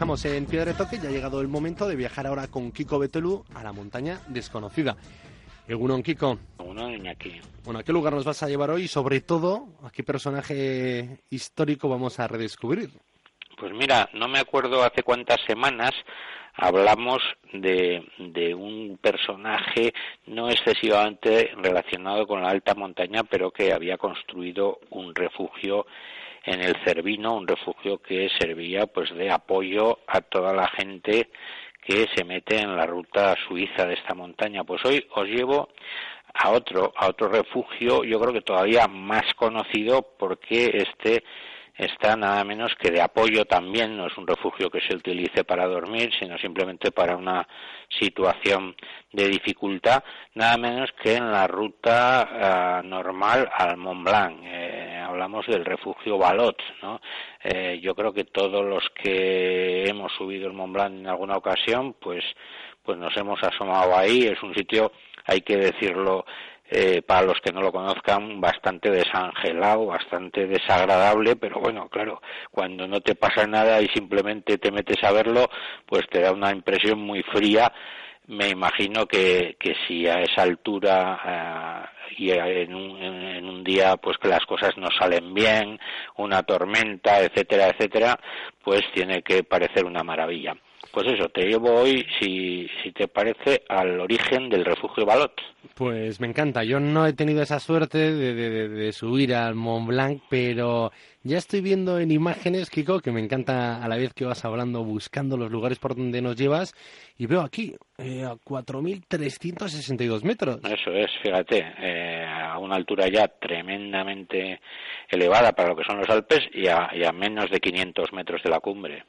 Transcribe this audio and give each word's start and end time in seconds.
Viajamos 0.00 0.24
en 0.24 0.46
Piedra 0.46 0.72
de 0.72 0.78
Toque 0.78 0.96
y 0.96 1.06
ha 1.06 1.10
llegado 1.10 1.42
el 1.42 1.48
momento 1.48 1.86
de 1.86 1.94
viajar 1.94 2.26
ahora 2.26 2.48
con 2.48 2.72
Kiko 2.72 2.98
Betelu 2.98 3.44
a 3.54 3.62
la 3.62 3.74
montaña 3.74 4.18
desconocida. 4.28 4.96
Egunon, 5.68 6.02
Kiko. 6.02 6.38
Egunon, 6.58 6.94
Iñaki. 6.94 7.38
Bueno, 7.64 7.80
¿a 7.80 7.82
qué 7.82 7.92
lugar 7.92 8.14
nos 8.14 8.24
vas 8.24 8.42
a 8.42 8.48
llevar 8.48 8.70
hoy 8.70 8.84
y 8.84 8.88
sobre 8.88 9.20
todo 9.20 9.66
a 9.84 9.90
qué 9.90 10.02
personaje 10.02 11.18
histórico 11.28 11.90
vamos 11.90 12.18
a 12.18 12.26
redescubrir? 12.26 12.88
Pues 13.58 13.74
mira, 13.74 14.08
no 14.14 14.26
me 14.26 14.38
acuerdo 14.38 14.82
hace 14.82 15.02
cuántas 15.02 15.38
semanas 15.46 15.92
hablamos 16.54 17.18
de, 17.52 18.02
de, 18.16 18.54
un 18.54 18.98
personaje 19.02 19.92
no 20.28 20.48
excesivamente 20.48 21.50
relacionado 21.58 22.26
con 22.26 22.40
la 22.40 22.48
alta 22.48 22.74
montaña, 22.74 23.22
pero 23.24 23.50
que 23.50 23.74
había 23.74 23.98
construido 23.98 24.78
un 24.88 25.14
refugio 25.14 25.84
en 26.44 26.60
el 26.60 26.76
Cervino, 26.84 27.34
un 27.34 27.46
refugio 27.46 27.98
que 27.98 28.28
servía 28.38 28.86
pues 28.86 29.14
de 29.14 29.30
apoyo 29.30 29.98
a 30.06 30.20
toda 30.20 30.52
la 30.52 30.68
gente 30.68 31.30
que 31.82 32.06
se 32.14 32.24
mete 32.24 32.58
en 32.58 32.76
la 32.76 32.86
ruta 32.86 33.34
suiza 33.48 33.86
de 33.86 33.94
esta 33.94 34.14
montaña. 34.14 34.64
Pues 34.64 34.84
hoy 34.84 35.06
os 35.14 35.26
llevo 35.26 35.68
a 36.34 36.50
otro, 36.50 36.92
a 36.96 37.08
otro 37.08 37.28
refugio, 37.28 38.04
yo 38.04 38.20
creo 38.20 38.32
que 38.32 38.42
todavía 38.42 38.86
más 38.86 39.34
conocido 39.34 40.06
porque 40.18 40.70
este 40.74 41.24
está 41.76 42.14
nada 42.14 42.44
menos 42.44 42.74
que 42.78 42.90
de 42.90 43.00
apoyo 43.00 43.46
también, 43.46 43.96
no 43.96 44.06
es 44.06 44.16
un 44.18 44.26
refugio 44.26 44.70
que 44.70 44.82
se 44.82 44.94
utilice 44.94 45.44
para 45.44 45.66
dormir, 45.66 46.10
sino 46.18 46.36
simplemente 46.38 46.92
para 46.92 47.16
una 47.16 47.46
situación 47.88 48.76
de 49.12 49.28
dificultad, 49.28 50.04
nada 50.34 50.58
menos 50.58 50.90
que 51.02 51.16
en 51.16 51.32
la 51.32 51.46
ruta 51.46 52.28
ah, 52.78 52.82
normal 52.84 53.50
al 53.52 53.76
Mont 53.78 54.04
Blanc. 54.04 54.40
Eh, 54.44 54.69
hablamos 55.10 55.46
del 55.46 55.64
refugio 55.64 56.18
Balot, 56.18 56.56
¿no? 56.82 57.00
Eh, 57.42 57.80
yo 57.82 57.94
creo 57.94 58.12
que 58.12 58.24
todos 58.24 58.64
los 58.64 58.82
que 58.90 59.84
hemos 59.84 60.12
subido 60.12 60.46
el 60.46 60.54
Mont 60.54 60.72
Blanc 60.72 60.94
en 60.94 61.06
alguna 61.06 61.36
ocasión, 61.36 61.94
pues, 62.00 62.24
pues 62.82 62.98
nos 62.98 63.16
hemos 63.16 63.42
asomado 63.42 63.96
ahí. 63.96 64.26
Es 64.26 64.42
un 64.42 64.54
sitio, 64.54 64.92
hay 65.26 65.42
que 65.42 65.56
decirlo, 65.56 66.24
eh, 66.70 67.02
para 67.02 67.22
los 67.22 67.40
que 67.40 67.52
no 67.52 67.60
lo 67.60 67.72
conozcan, 67.72 68.40
bastante 68.40 68.90
desangelado, 68.90 69.86
bastante 69.86 70.46
desagradable, 70.46 71.36
pero 71.36 71.60
bueno, 71.60 71.88
claro, 71.88 72.22
cuando 72.50 72.86
no 72.86 73.00
te 73.00 73.16
pasa 73.16 73.46
nada 73.46 73.82
y 73.82 73.88
simplemente 73.88 74.58
te 74.58 74.70
metes 74.70 75.02
a 75.02 75.12
verlo, 75.12 75.50
pues 75.86 76.02
te 76.08 76.20
da 76.20 76.32
una 76.32 76.52
impresión 76.52 77.00
muy 77.00 77.22
fría. 77.24 77.72
Me 78.28 78.48
imagino 78.48 79.06
que, 79.06 79.56
que 79.58 79.74
si 79.88 80.06
a 80.06 80.20
esa 80.20 80.42
altura 80.42 81.90
y 82.16 82.30
en 82.30 82.74
un, 82.74 83.02
en 83.02 83.48
un 83.48 83.64
día 83.64 83.96
pues 83.96 84.18
que 84.18 84.28
las 84.28 84.44
cosas 84.46 84.76
no 84.76 84.88
salen 84.90 85.34
bien, 85.34 85.78
una 86.16 86.42
tormenta, 86.42 87.20
etcétera, 87.20 87.68
etcétera, 87.68 88.18
pues 88.62 88.82
tiene 88.94 89.22
que 89.22 89.42
parecer 89.44 89.84
una 89.84 90.02
maravilla. 90.02 90.56
Pues 90.92 91.06
eso, 91.06 91.28
te 91.28 91.46
llevo 91.46 91.72
hoy, 91.72 92.04
si, 92.18 92.68
si 92.82 92.90
te 92.90 93.06
parece, 93.06 93.62
al 93.68 94.00
origen 94.00 94.48
del 94.48 94.64
refugio 94.64 95.06
Balot. 95.06 95.32
Pues 95.74 96.20
me 96.20 96.26
encanta. 96.26 96.64
Yo 96.64 96.80
no 96.80 97.06
he 97.06 97.12
tenido 97.12 97.42
esa 97.42 97.60
suerte 97.60 97.98
de, 97.98 98.34
de, 98.34 98.68
de, 98.68 98.92
subir 98.92 99.34
al 99.34 99.54
Mont 99.54 99.86
Blanc, 99.86 100.20
pero 100.28 100.90
ya 101.22 101.38
estoy 101.38 101.60
viendo 101.60 102.00
en 102.00 102.10
imágenes, 102.10 102.70
Kiko, 102.70 102.98
que 103.00 103.12
me 103.12 103.20
encanta 103.20 103.82
a 103.82 103.88
la 103.88 103.96
vez 103.96 104.12
que 104.12 104.24
vas 104.24 104.44
hablando, 104.44 104.82
buscando 104.82 105.36
los 105.36 105.50
lugares 105.50 105.78
por 105.78 105.94
donde 105.94 106.20
nos 106.20 106.34
llevas, 106.34 106.74
y 107.16 107.26
veo 107.26 107.42
aquí 107.42 107.76
eh, 107.98 108.24
a 108.24 108.32
4.362 108.32 110.24
metros. 110.24 110.58
Eso 110.64 110.90
es, 110.90 111.10
fíjate, 111.22 111.64
eh, 111.78 112.26
a 112.26 112.58
una 112.58 112.74
altura 112.74 113.06
ya 113.08 113.28
tremendamente 113.28 114.60
elevada 115.08 115.52
para 115.52 115.68
lo 115.68 115.76
que 115.76 115.84
son 115.84 115.98
los 115.98 116.10
Alpes 116.10 116.40
y 116.52 116.66
a, 116.66 116.90
y 116.92 117.04
a 117.04 117.12
menos 117.12 117.48
de 117.48 117.60
500 117.60 118.12
metros 118.12 118.42
de 118.42 118.50
la 118.50 118.58
cumbre 118.58 119.04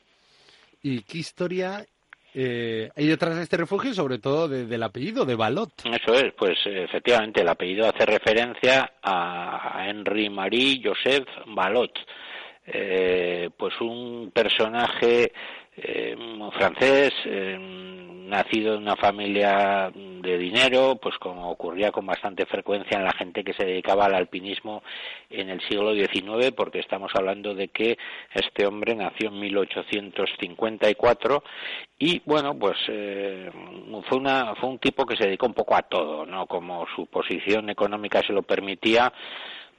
y 0.81 1.01
qué 1.03 1.19
historia 1.19 1.85
eh, 2.33 2.89
hay 2.95 3.07
detrás 3.07 3.35
de 3.35 3.43
este 3.43 3.57
refugio, 3.57 3.93
sobre 3.93 4.19
todo 4.19 4.47
de, 4.47 4.65
del 4.65 4.83
apellido 4.83 5.25
de 5.25 5.35
Balot. 5.35 5.71
Eso 5.85 6.13
es, 6.13 6.33
pues 6.37 6.57
efectivamente 6.65 7.41
el 7.41 7.49
apellido 7.49 7.87
hace 7.87 8.05
referencia 8.05 8.93
a 9.03 9.85
Henri 9.87 10.29
Marie 10.29 10.81
Joseph 10.83 11.27
Balot, 11.47 11.91
eh, 12.65 13.49
pues 13.57 13.73
un 13.81 14.31
personaje 14.33 15.31
eh, 15.75 16.15
francés, 16.57 17.11
eh, 17.25 17.57
nacido 18.27 18.75
en 18.75 18.83
una 18.83 18.95
familia 18.95 19.91
de 20.21 20.37
dinero, 20.37 20.97
pues 21.01 21.17
como 21.17 21.51
ocurría 21.51 21.91
con 21.91 22.05
bastante 22.05 22.45
frecuencia 22.45 22.97
en 22.97 23.05
la 23.05 23.13
gente 23.13 23.43
que 23.43 23.53
se 23.53 23.65
dedicaba 23.65 24.05
al 24.05 24.15
alpinismo 24.15 24.83
en 25.29 25.49
el 25.49 25.61
siglo 25.67 25.93
XIX, 25.93 26.51
porque 26.55 26.79
estamos 26.79 27.11
hablando 27.15 27.53
de 27.53 27.69
que 27.69 27.97
este 28.33 28.65
hombre 28.65 28.95
nació 28.95 29.29
en 29.29 29.39
1854 29.39 31.43
y 31.99 32.21
bueno, 32.25 32.57
pues 32.57 32.77
eh, 32.87 33.51
fue 34.07 34.17
una 34.17 34.55
fue 34.55 34.69
un 34.69 34.79
tipo 34.79 35.05
que 35.05 35.15
se 35.15 35.25
dedicó 35.25 35.47
un 35.47 35.53
poco 35.53 35.75
a 35.75 35.83
todo, 35.83 36.25
no 36.25 36.45
como 36.47 36.85
su 36.95 37.05
posición 37.07 37.69
económica 37.69 38.21
se 38.25 38.33
lo 38.33 38.43
permitía 38.43 39.11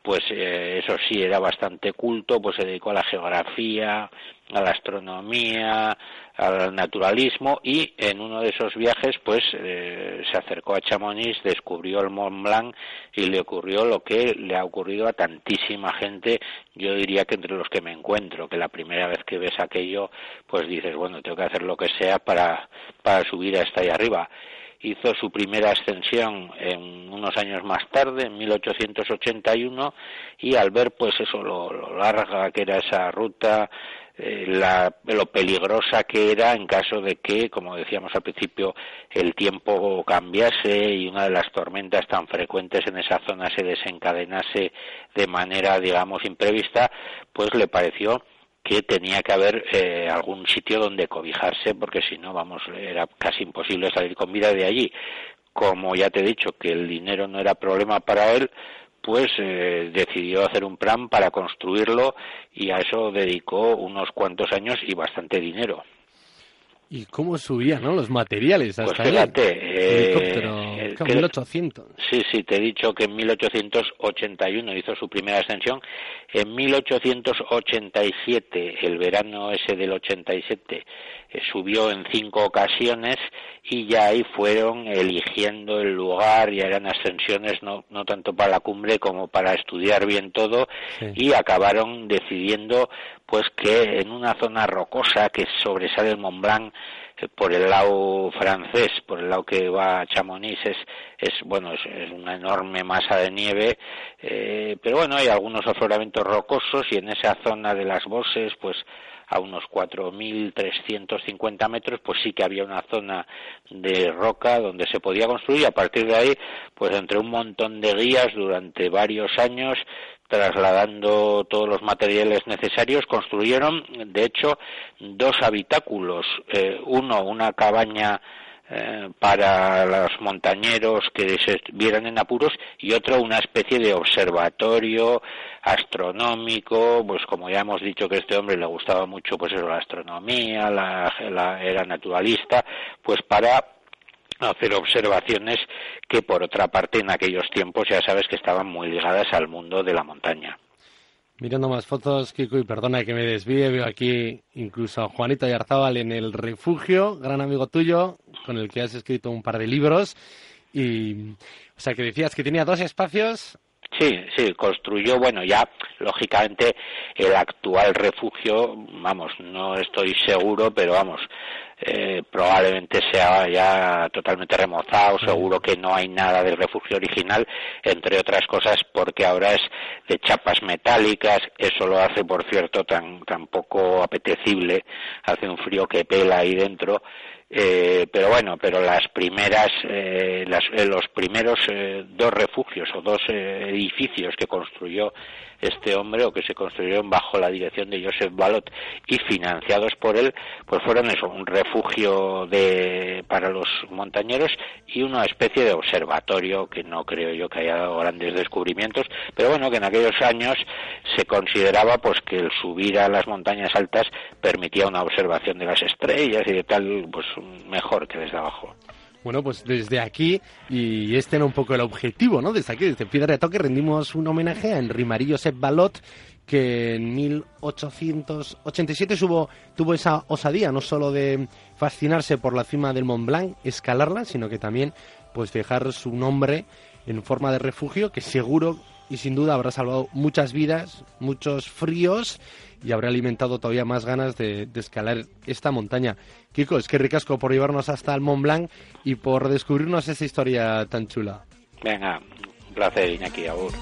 pues 0.02 0.20
eh, 0.31 0.81
eso 0.82 0.97
sí, 1.08 1.22
era 1.22 1.38
bastante 1.38 1.92
culto, 1.92 2.42
pues 2.42 2.56
se 2.56 2.66
dedicó 2.66 2.91
a 2.91 2.94
la 2.94 3.04
geografía, 3.04 4.10
a 4.52 4.60
la 4.60 4.70
astronomía, 4.70 5.97
al 6.47 6.75
naturalismo 6.75 7.60
y 7.62 7.94
en 7.97 8.20
uno 8.20 8.41
de 8.41 8.50
esos 8.50 8.75
viajes 8.75 9.16
pues 9.25 9.41
eh, 9.54 10.22
se 10.30 10.38
acercó 10.38 10.75
a 10.75 10.80
Chamonix, 10.80 11.42
descubrió 11.42 12.00
el 12.00 12.10
Mont 12.10 12.42
Blanc 12.42 12.76
y 13.14 13.26
le 13.26 13.41
ocurrió 13.41 13.84
lo 13.84 14.03
que 14.03 14.34
le 14.34 14.56
ha 14.56 14.64
ocurrido 14.64 15.06
a 15.06 15.12
tantísima 15.12 15.92
gente, 15.94 16.41
yo 16.75 16.94
diría 16.94 17.25
que 17.25 17.34
entre 17.36 17.56
los 17.56 17.69
que 17.69 17.81
me 17.81 17.92
encuentro, 17.92 18.48
que 18.48 18.56
la 18.56 18.69
primera 18.69 19.08
vez 19.08 19.25
que 19.25 19.38
ves 19.38 19.58
aquello 19.58 20.10
pues 20.47 20.66
dices, 20.69 20.94
bueno, 20.94 21.22
tengo 21.22 21.36
que 21.36 21.44
hacer 21.44 21.62
lo 21.62 21.76
que 21.76 21.88
sea 21.98 22.19
para, 22.19 22.69
para 23.02 23.25
subir 23.28 23.56
hasta 23.58 23.82
ahí 23.82 23.88
arriba 23.88 24.28
hizo 24.82 25.14
su 25.14 25.31
primera 25.31 25.70
ascensión 25.70 26.50
en 26.58 27.12
unos 27.12 27.36
años 27.36 27.62
más 27.62 27.88
tarde, 27.91 28.26
en 28.26 28.36
1881, 28.36 29.94
y 30.38 30.56
al 30.56 30.70
ver 30.70 30.92
pues 30.92 31.14
eso, 31.20 31.42
lo, 31.42 31.97
larga 31.97 32.50
que 32.50 32.62
era 32.62 32.78
esa 32.78 33.10
ruta, 33.10 33.70
eh, 34.18 34.44
la, 34.46 34.94
lo 35.04 35.26
peligrosa 35.26 36.04
que 36.04 36.32
era 36.32 36.52
en 36.52 36.66
caso 36.66 37.00
de 37.00 37.16
que, 37.16 37.48
como 37.48 37.76
decíamos 37.76 38.12
al 38.14 38.22
principio, 38.22 38.74
el 39.10 39.34
tiempo 39.34 40.04
cambiase 40.04 40.94
y 40.94 41.08
una 41.08 41.24
de 41.24 41.30
las 41.30 41.50
tormentas 41.50 42.06
tan 42.06 42.28
frecuentes 42.28 42.82
en 42.86 42.98
esa 42.98 43.20
zona 43.26 43.48
se 43.56 43.64
desencadenase 43.64 44.72
de 45.14 45.26
manera, 45.26 45.80
digamos, 45.80 46.24
imprevista, 46.24 46.90
pues 47.32 47.54
le 47.54 47.68
pareció 47.68 48.22
que 48.62 48.82
tenía 48.82 49.22
que 49.22 49.32
haber 49.32 49.64
eh, 49.72 50.08
algún 50.10 50.46
sitio 50.46 50.78
donde 50.78 51.08
cobijarse 51.08 51.74
porque 51.74 52.00
si 52.02 52.18
no, 52.18 52.32
vamos, 52.32 52.62
era 52.76 53.06
casi 53.18 53.42
imposible 53.42 53.90
salir 53.94 54.14
con 54.14 54.32
vida 54.32 54.52
de 54.52 54.66
allí. 54.66 54.92
Como 55.52 55.94
ya 55.94 56.10
te 56.10 56.20
he 56.20 56.22
dicho 56.22 56.52
que 56.52 56.68
el 56.68 56.86
dinero 56.86 57.26
no 57.28 57.40
era 57.40 57.54
problema 57.54 58.00
para 58.00 58.32
él, 58.32 58.50
pues 59.02 59.30
eh, 59.38 59.90
decidió 59.92 60.46
hacer 60.46 60.64
un 60.64 60.76
plan 60.76 61.08
para 61.08 61.30
construirlo 61.30 62.14
y 62.54 62.70
a 62.70 62.78
eso 62.78 63.10
dedicó 63.10 63.76
unos 63.76 64.10
cuantos 64.14 64.52
años 64.52 64.76
y 64.86 64.94
bastante 64.94 65.40
dinero. 65.40 65.82
¿Y 66.88 67.06
cómo 67.06 67.38
subía, 67.38 67.80
no? 67.80 67.94
Los 67.94 68.10
materiales 68.10 68.78
hasta 68.78 68.94
Pues 68.96 69.08
fíjate, 69.08 69.58
eh, 69.62 70.81
1800. 71.00 71.86
Sí, 72.10 72.22
sí, 72.30 72.42
te 72.42 72.56
he 72.56 72.60
dicho 72.60 72.92
que 72.94 73.04
en 73.04 73.16
1881 73.16 74.76
hizo 74.76 74.94
su 74.97 75.08
primera 75.08 75.38
ascensión. 75.38 75.80
En 76.32 76.54
1887, 76.54 78.87
el 78.87 78.99
verano 78.99 79.50
ese 79.52 79.75
del 79.76 79.93
87, 79.93 80.84
eh, 81.31 81.40
subió 81.50 81.90
en 81.90 82.05
cinco 82.12 82.44
ocasiones 82.44 83.16
y 83.64 83.87
ya 83.87 84.06
ahí 84.06 84.25
fueron 84.37 84.87
eligiendo 84.87 85.81
el 85.81 85.94
lugar, 85.94 86.52
ya 86.52 86.64
eran 86.64 86.87
ascensiones 86.87 87.62
no, 87.62 87.84
no 87.90 88.05
tanto 88.05 88.34
para 88.34 88.50
la 88.50 88.61
cumbre 88.61 88.99
como 88.99 89.28
para 89.28 89.55
estudiar 89.55 90.05
bien 90.05 90.32
todo 90.32 90.69
y 91.14 91.32
acabaron 91.32 92.08
decidiendo 92.08 92.90
pues 93.25 93.44
que 93.56 94.00
en 94.00 94.11
una 94.11 94.37
zona 94.38 94.66
rocosa 94.66 95.31
que 95.31 95.46
sobresale 95.62 96.11
el 96.11 96.19
Mont 96.19 96.43
Blanc 96.43 96.75
por 97.35 97.53
el 97.53 97.69
lado 97.69 98.31
francés, 98.32 98.91
por 99.06 99.20
el 99.20 99.31
lado 99.31 99.44
que 99.44 99.69
va 99.69 100.00
a 100.00 100.06
Chamonix, 100.06 100.59
es, 100.64 100.76
es 101.19 101.32
bueno, 101.44 101.73
es, 101.73 102.11
una 102.11 102.35
enorme 102.35 102.82
masa 102.85 103.17
de 103.17 103.31
nieve, 103.31 103.79
eh, 104.20 104.76
pero 104.82 104.99
bueno, 104.99 105.17
hay 105.17 105.29
algunos 105.29 105.67
afloramientos 105.67 106.25
rocosos 106.25 106.87
y 106.91 106.97
en 106.97 107.09
esa 107.09 107.37
zona 107.44 107.75
de 107.75 107.85
las 107.85 108.05
bosses, 108.05 108.53
pues 108.61 108.76
a 109.32 109.41
unos 109.41 109.64
4.350 109.70 111.69
metros, 111.70 112.00
pues 112.05 112.19
sí 112.23 112.32
que 112.35 112.44
había 112.44 112.64
una 112.64 112.85
zona 112.91 113.26
de 113.70 114.12
roca 114.12 114.61
donde 114.61 114.87
se 114.87 115.00
podía 115.00 115.26
construir 115.26 115.62
y 115.62 115.64
a 115.64 115.70
partir 115.70 116.06
de 116.06 116.14
ahí, 116.14 116.35
pues 116.75 116.94
entre 116.94 117.19
un 117.19 117.31
montón 117.31 117.81
de 117.81 117.94
guías 117.94 118.35
durante 118.35 118.91
varios 118.91 119.31
años 119.38 119.79
trasladando 120.32 121.44
todos 121.44 121.69
los 121.69 121.82
materiales 121.82 122.40
necesarios, 122.46 123.05
construyeron, 123.05 123.84
de 124.06 124.25
hecho, 124.25 124.58
dos 124.99 125.37
habitáculos, 125.43 126.25
eh, 126.49 126.81
uno 126.87 127.23
una 127.23 127.52
cabaña 127.52 128.19
eh, 128.70 129.11
para 129.19 129.84
los 129.84 130.19
montañeros 130.20 131.05
que 131.12 131.37
se 131.44 131.61
vieran 131.75 132.06
en 132.06 132.19
apuros 132.19 132.55
y 132.79 132.94
otro 132.94 133.20
una 133.20 133.37
especie 133.37 133.79
de 133.79 133.93
observatorio 133.93 135.20
astronómico, 135.61 137.05
pues 137.06 137.26
como 137.26 137.50
ya 137.50 137.61
hemos 137.61 137.82
dicho 137.82 138.08
que 138.08 138.17
a 138.17 138.20
este 138.20 138.38
hombre 138.38 138.56
le 138.56 138.64
gustaba 138.64 139.05
mucho 139.05 139.37
pues 139.37 139.52
eso, 139.52 139.69
la 139.69 139.76
astronomía, 139.76 140.70
la, 140.70 141.61
era 141.62 141.85
naturalista, 141.85 142.64
pues 143.02 143.20
para 143.20 143.62
hacer 144.50 144.74
observaciones 144.74 145.58
que 146.08 146.22
por 146.22 146.42
otra 146.42 146.68
parte 146.68 147.00
en 147.00 147.10
aquellos 147.10 147.48
tiempos 147.50 147.84
ya 147.88 148.00
sabes 148.02 148.26
que 148.28 148.36
estaban 148.36 148.66
muy 148.66 148.88
ligadas 148.88 149.26
al 149.32 149.48
mundo 149.48 149.82
de 149.82 149.94
la 149.94 150.04
montaña. 150.04 150.58
Mirando 151.40 151.68
más 151.68 151.86
fotos, 151.86 152.32
Kiko, 152.32 152.58
y 152.58 152.64
perdona 152.64 153.04
que 153.04 153.14
me 153.14 153.24
desvíe, 153.24 153.68
veo 153.68 153.84
aquí 153.84 154.40
incluso 154.54 155.02
a 155.02 155.08
Juanito 155.08 155.48
Yarzábal 155.48 155.96
en 155.96 156.12
el 156.12 156.32
refugio, 156.32 157.16
gran 157.16 157.40
amigo 157.40 157.66
tuyo, 157.66 158.18
con 158.46 158.58
el 158.58 158.68
que 158.68 158.82
has 158.82 158.94
escrito 158.94 159.30
un 159.30 159.42
par 159.42 159.58
de 159.58 159.66
libros. 159.66 160.16
Y, 160.72 161.32
o 161.32 161.80
sea, 161.80 161.94
que 161.94 162.02
decías 162.02 162.34
que 162.34 162.44
tenía 162.44 162.64
dos 162.64 162.80
espacios. 162.80 163.58
Sí, 163.98 164.20
sí, 164.36 164.54
construyó, 164.54 165.18
bueno, 165.18 165.42
ya 165.42 165.68
lógicamente 165.98 166.76
el 167.16 167.34
actual 167.34 167.92
refugio, 167.94 168.74
vamos, 169.02 169.32
no 169.40 169.74
estoy 169.74 170.14
seguro, 170.24 170.72
pero 170.72 170.92
vamos, 170.92 171.20
eh, 171.84 172.23
probablemente 172.31 173.00
sea 173.12 173.49
ya 173.49 174.08
totalmente 174.12 174.56
remozado, 174.56 175.19
seguro 175.19 175.61
que 175.61 175.76
no 175.76 175.94
hay 175.94 176.08
nada 176.08 176.43
del 176.43 176.56
refugio 176.56 176.96
original, 176.96 177.46
entre 177.82 178.19
otras 178.19 178.46
cosas 178.46 178.76
porque 178.93 179.26
ahora 179.26 179.52
es 179.52 179.61
de 180.08 180.19
chapas 180.19 180.62
metálicas, 180.62 181.40
eso 181.58 181.87
lo 181.87 181.99
hace 181.99 182.25
por 182.25 182.49
cierto 182.49 182.84
tan, 182.84 183.20
tan 183.25 183.46
poco 183.49 184.02
apetecible, 184.02 184.84
hace 185.25 185.49
un 185.49 185.58
frío 185.58 185.87
que 185.87 186.05
pela 186.05 186.38
ahí 186.38 186.55
dentro 186.55 187.02
eh, 187.54 188.06
pero 188.10 188.31
bueno, 188.31 188.56
pero 188.56 188.81
las 188.81 189.06
primeras, 189.08 189.69
eh, 189.84 190.46
eh, 190.49 190.87
los 190.87 191.06
primeros 191.08 191.58
dos 192.08 192.31
refugios 192.32 192.88
o 192.94 193.02
dos 193.02 193.20
edificios 193.28 194.34
que 194.38 194.46
construyó 194.46 195.12
este 195.62 195.94
hombre 195.94 196.25
o 196.25 196.32
que 196.32 196.43
se 196.43 196.54
construyeron 196.54 197.08
bajo 197.08 197.38
la 197.38 197.49
dirección 197.49 197.88
de 197.88 198.04
Joseph 198.04 198.32
Balot 198.32 198.70
y 199.06 199.16
financiados 199.19 199.93
por 199.99 200.16
él, 200.16 200.34
pues 200.66 200.82
fueron 200.82 201.08
eso, 201.08 201.28
un 201.28 201.46
refugio 201.46 202.46
de, 202.46 203.25
para 203.28 203.49
los 203.49 203.69
montañeros 203.90 204.50
y 204.88 205.02
una 205.02 205.25
especie 205.25 205.64
de 205.64 205.72
observatorio 205.72 206.69
que 206.69 206.82
no 206.82 207.04
creo 207.04 207.32
yo 207.32 207.49
que 207.49 207.60
haya 207.60 207.76
dado 207.76 207.99
grandes 207.99 208.34
descubrimientos, 208.34 209.06
pero 209.37 209.50
bueno, 209.50 209.70
que 209.70 209.76
en 209.76 209.84
aquellos 209.84 210.20
años 210.20 210.56
se 211.16 211.25
consideraba 211.25 211.96
pues 211.99 212.20
que 212.22 212.38
el 212.38 212.50
subir 212.60 212.99
a 212.99 213.08
las 213.08 213.26
montañas 213.28 213.70
altas 213.75 214.06
permitía 214.40 214.88
una 214.88 215.02
observación 215.02 215.58
de 215.58 215.66
las 215.66 215.81
estrellas 215.81 216.43
y 216.46 216.52
de 216.52 216.64
tal, 216.64 217.06
pues 217.12 217.26
mejor 217.68 218.08
que 218.08 218.18
desde 218.18 218.38
abajo. 218.38 218.74
Bueno, 219.24 219.42
pues 219.42 219.64
desde 219.64 220.00
aquí, 220.00 220.40
y 220.68 221.14
este 221.14 221.36
era 221.36 221.44
un 221.44 221.52
poco 221.52 221.74
el 221.74 221.80
objetivo, 221.80 222.42
¿no? 222.42 222.52
Desde 222.52 222.72
aquí, 222.72 222.86
desde 222.86 223.06
Piedra 223.06 223.32
de 223.32 223.38
Toque, 223.38 223.58
rendimos 223.58 224.16
un 224.16 224.26
homenaje 224.26 224.72
a 224.72 224.78
Henri 224.78 225.04
Marie 225.04 225.30
Josep 225.30 225.54
Balot, 225.58 226.02
que 226.44 226.96
en 226.96 227.14
1887 227.14 229.16
tuvo 229.16 229.94
esa 229.94 230.24
osadía, 230.26 230.72
no 230.72 230.80
solo 230.80 231.12
de 231.12 231.46
fascinarse 231.76 232.36
por 232.36 232.52
la 232.52 232.64
cima 232.64 232.92
del 232.92 233.04
Mont 233.04 233.26
Blanc, 233.26 233.56
escalarla, 233.62 234.24
sino 234.24 234.48
que 234.48 234.58
también 234.58 234.92
pues 235.32 235.52
dejar 235.52 235.92
su 235.92 236.12
nombre 236.12 236.64
en 237.06 237.22
forma 237.22 237.52
de 237.52 237.60
refugio, 237.60 238.10
que 238.10 238.20
seguro 238.20 238.76
y 239.12 239.19
sin 239.19 239.35
duda 239.35 239.53
habrá 239.53 239.70
salvado 239.70 240.09
muchas 240.14 240.55
vidas, 240.55 241.05
muchos 241.20 241.69
fríos 241.69 242.41
y 242.82 242.93
habrá 242.93 243.09
alimentado 243.09 243.59
todavía 243.59 243.85
más 243.85 244.06
ganas 244.06 244.38
de, 244.38 244.67
escalar 244.75 245.26
esta 245.47 245.70
montaña. 245.70 246.17
Kiko, 246.53 246.79
es 246.79 246.88
que 246.88 246.97
ricasco 246.97 247.38
por 247.38 247.53
llevarnos 247.53 247.91
hasta 247.91 248.14
el 248.14 248.23
Mont 248.23 248.43
Blanc 248.43 248.70
y 249.05 249.17
por 249.17 249.50
descubrirnos 249.50 250.09
esa 250.09 250.25
historia 250.25 250.87
tan 250.87 251.09
chula. 251.09 251.44
Venga, 251.85 252.23
un 252.69 252.75
placer, 252.75 253.11
Iñaki, 253.11 253.47
agur. 253.49 253.73